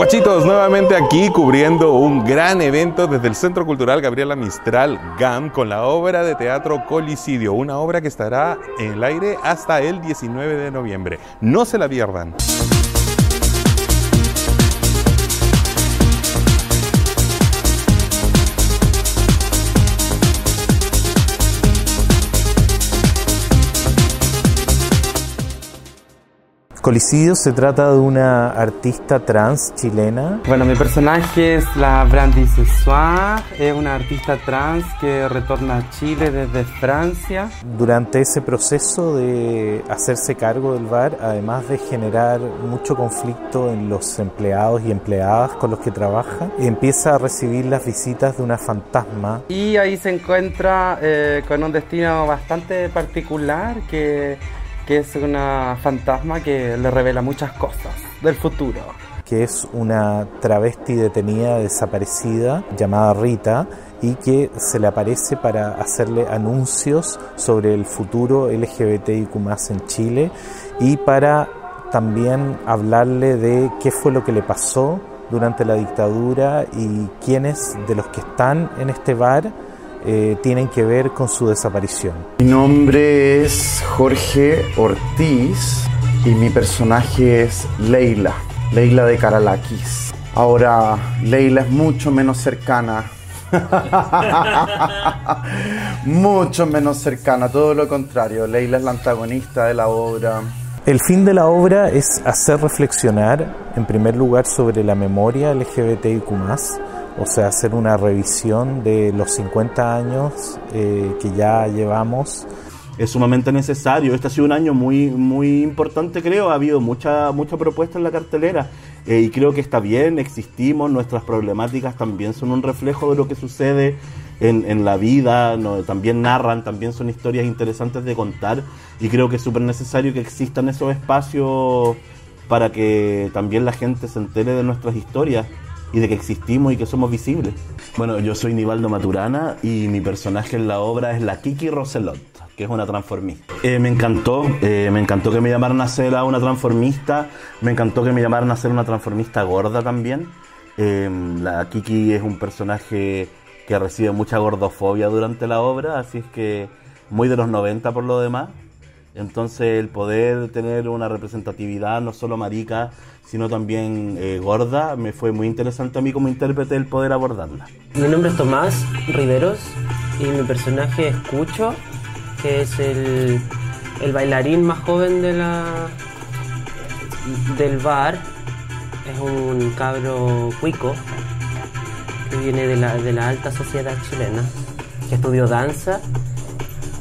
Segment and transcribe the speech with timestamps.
[0.00, 5.68] Guachitos, nuevamente aquí cubriendo un gran evento desde el Centro Cultural Gabriela Mistral GAM con
[5.68, 10.56] la obra de teatro Colicidio, una obra que estará en el aire hasta el 19
[10.56, 11.18] de noviembre.
[11.42, 12.34] No se la pierdan.
[26.80, 30.40] Colicidio se trata de una artista trans chilena.
[30.48, 36.30] Bueno, mi personaje es la Brandy Sessoir, es una artista trans que retorna a Chile
[36.30, 37.50] desde Francia.
[37.76, 44.18] Durante ese proceso de hacerse cargo del bar, además de generar mucho conflicto en los
[44.18, 49.42] empleados y empleadas con los que trabaja, empieza a recibir las visitas de una fantasma.
[49.50, 54.38] Y ahí se encuentra eh, con un destino bastante particular que
[54.86, 58.80] que es una fantasma que le revela muchas cosas del futuro.
[59.24, 63.66] Que es una travesti detenida desaparecida llamada Rita
[64.02, 69.36] y que se le aparece para hacerle anuncios sobre el futuro LGBTIQ
[69.70, 70.30] en Chile
[70.80, 71.48] y para
[71.92, 77.94] también hablarle de qué fue lo que le pasó durante la dictadura y quiénes de
[77.94, 79.52] los que están en este bar
[80.06, 82.14] eh, tienen que ver con su desaparición.
[82.38, 85.84] Mi nombre es Jorge Ortiz
[86.24, 88.34] y mi personaje es Leila,
[88.72, 90.12] Leila de Caralaquis.
[90.34, 93.04] Ahora, Leila es mucho menos cercana.
[96.04, 98.46] mucho menos cercana, todo lo contrario.
[98.46, 100.40] Leila es la antagonista de la obra.
[100.86, 106.30] El fin de la obra es hacer reflexionar, en primer lugar, sobre la memoria LGBTIQ
[107.18, 112.46] o sea, hacer una revisión de los 50 años eh, que ya llevamos.
[112.98, 114.14] Es sumamente necesario.
[114.14, 116.50] Este ha sido un año muy, muy importante, creo.
[116.50, 118.70] Ha habido mucha, mucha propuesta en la cartelera
[119.06, 123.26] eh, y creo que está bien, existimos, nuestras problemáticas también son un reflejo de lo
[123.26, 123.96] que sucede
[124.40, 128.62] en, en la vida, también narran, también son historias interesantes de contar
[129.00, 131.96] y creo que es súper necesario que existan esos espacios
[132.48, 135.46] para que también la gente se entere de nuestras historias
[135.92, 137.54] y de que existimos y que somos visibles.
[137.96, 142.18] Bueno, yo soy Nivaldo Maturana y mi personaje en la obra es la Kiki Roselot,
[142.56, 143.54] que es una transformista.
[143.62, 147.28] Eh, me encantó, eh, me encantó que me llamaran a ser una transformista,
[147.60, 150.28] me encantó que me llamaran a ser una transformista gorda también.
[150.76, 151.10] Eh,
[151.42, 153.28] la Kiki es un personaje
[153.66, 156.68] que recibe mucha gordofobia durante la obra, así es que
[157.10, 158.48] muy de los 90 por lo demás.
[159.14, 162.90] Entonces el poder tener una representatividad no solo marica,
[163.26, 167.66] sino también eh, gorda, me fue muy interesante a mí como intérprete el poder abordarla.
[167.94, 169.58] Mi nombre es Tomás Riveros
[170.20, 171.74] y mi personaje es Cucho,
[172.42, 173.40] que es el,
[174.12, 175.64] bailarín más joven de la,
[177.58, 178.18] del bar.
[179.12, 180.94] Es un cabro cuico
[182.30, 184.44] que viene de la, de la alta sociedad chilena,
[185.08, 186.00] que estudió danza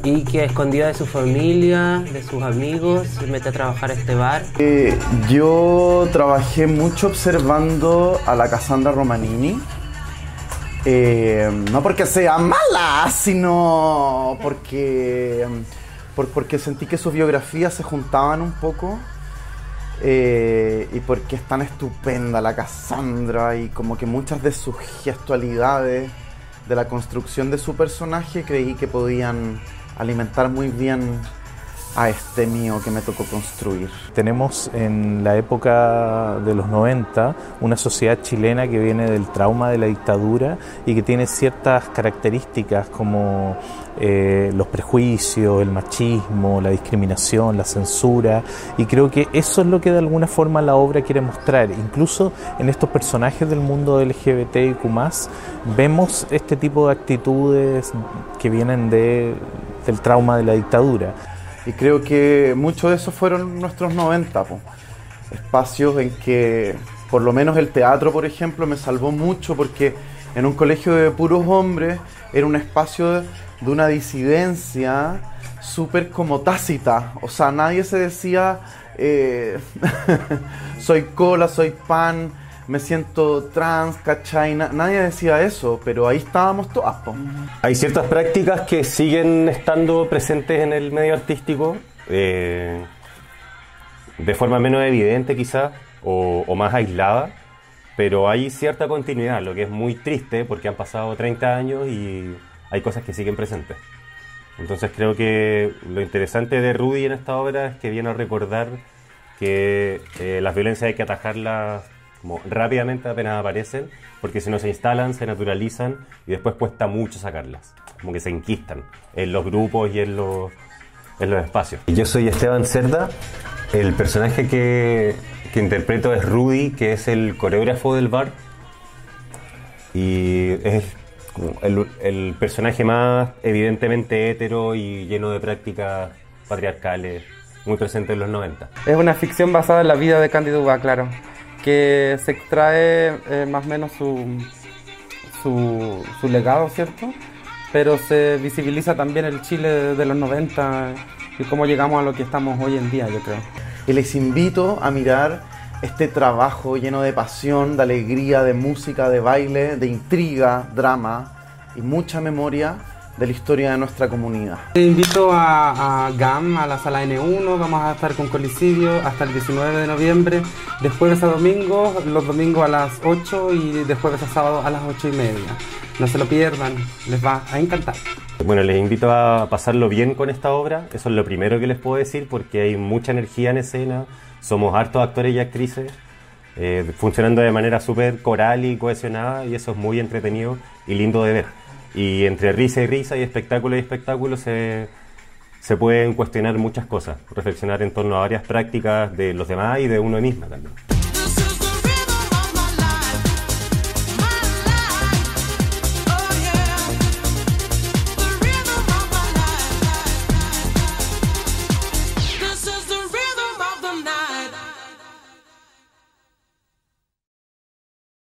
[0.04, 4.16] y que escondida de su familia, de sus amigos, se mete a trabajar a este
[4.16, 4.44] bar.
[4.58, 4.98] Eh,
[5.30, 9.60] yo trabajé mucho observando a la Cassandra Romanini.
[10.86, 15.46] Eh, no porque sea mala, sino porque,
[16.34, 18.98] porque sentí que sus biografías se juntaban un poco.
[20.02, 26.10] Eh, y porque es tan estupenda la Cassandra y como que muchas de sus gestualidades
[26.70, 29.60] de la construcción de su personaje creí que podían
[30.00, 31.20] alimentar muy bien
[31.96, 33.90] a este mío que me tocó construir.
[34.14, 39.80] Tenemos en la época de los 90 una sociedad chilena que viene del trauma de
[39.80, 43.58] la dictadura y que tiene ciertas características como
[44.00, 48.44] eh, los prejuicios, el machismo, la discriminación, la censura
[48.78, 51.72] y creo que eso es lo que de alguna forma la obra quiere mostrar.
[51.72, 54.80] Incluso en estos personajes del mundo LGBTIQ
[55.76, 57.92] vemos este tipo de actitudes
[58.40, 59.34] que vienen de
[59.88, 61.14] el trauma de la dictadura.
[61.66, 64.46] Y creo que mucho de eso fueron nuestros 90,
[65.32, 66.76] espacios en que
[67.10, 69.96] por lo menos el teatro, por ejemplo, me salvó mucho porque
[70.36, 72.00] en un colegio de puros hombres
[72.34, 73.28] era un espacio de,
[73.66, 75.20] una disidencia
[75.62, 77.14] súper como tácita.
[77.22, 78.60] O sea, nadie se decía,
[78.98, 79.60] eh,
[80.80, 82.32] soy cola, soy pan,
[82.70, 84.54] me siento trans, ¿cachai?
[84.54, 86.98] nadie decía eso, pero ahí estábamos todas.
[87.64, 91.78] Hay ciertas prácticas que siguen estando presentes en el medio artístico,
[92.08, 92.86] eh,
[94.20, 95.72] de forma menos evidente quizás,
[96.04, 97.32] o, más aislada,
[97.98, 102.36] pero hay cierta continuidad, lo que es muy triste porque han pasado 30 años y
[102.70, 103.78] hay cosas que siguen presentes.
[104.60, 108.68] Entonces creo que lo interesante de Rudy en esta obra es que viene a recordar
[109.40, 111.84] que eh, las violencias hay que atajarlas
[112.22, 113.90] como rápidamente apenas aparecen,
[114.22, 118.30] porque si no se instalan, se naturalizan y después cuesta mucho sacarlas, como que se
[118.30, 118.84] enquistan
[119.16, 120.52] en los grupos y en los,
[121.20, 121.82] en los espacios.
[121.88, 123.10] Yo soy Esteban Cerda,
[123.74, 125.16] el personaje que,
[125.54, 128.32] que interpreto es Rudy, que es el coreógrafo del bar
[129.94, 130.84] y es
[131.34, 136.12] como el, el personaje más evidentemente hetero y lleno de prácticas
[136.48, 137.24] patriarcales,
[137.66, 138.70] muy presente en los 90.
[138.86, 141.08] Es una ficción basada en la vida de Candy Dubá, claro,
[141.64, 144.38] que se extrae eh, más o menos su,
[145.42, 147.14] su, su legado, ¿cierto?
[147.72, 150.94] Pero se visibiliza también el Chile de, los 90
[151.38, 153.40] y cómo llegamos a lo que estamos hoy en día, yo creo.
[153.88, 155.44] Y les invito a mirar
[155.82, 161.32] este trabajo lleno de pasión, de alegría, de música, de baile, de intriga, drama
[161.76, 162.76] y mucha memoria
[163.20, 164.58] de la historia de nuestra comunidad.
[164.74, 169.26] Te invito a, a GAM, a la sala N1, vamos a estar con Colicidio hasta
[169.26, 170.42] el 19 de noviembre,
[170.82, 174.70] de jueves a domingo, los domingos a las 8 y de jueves a sábado a
[174.70, 175.58] las 8 y media.
[176.00, 176.76] No se lo pierdan,
[177.10, 177.96] les va a encantar.
[178.46, 181.78] Bueno, les invito a pasarlo bien con esta obra, eso es lo primero que les
[181.78, 184.06] puedo decir porque hay mucha energía en escena,
[184.40, 185.92] somos hartos actores y actrices,
[186.56, 190.58] eh, funcionando de manera súper coral y cohesionada y eso es muy entretenido
[190.88, 191.46] y lindo de ver.
[191.96, 194.88] Y entre risa y risa y espectáculo y espectáculo se,
[195.60, 199.88] se pueden cuestionar muchas cosas, reflexionar en torno a varias prácticas de los demás y
[199.88, 200.99] de uno mismo también.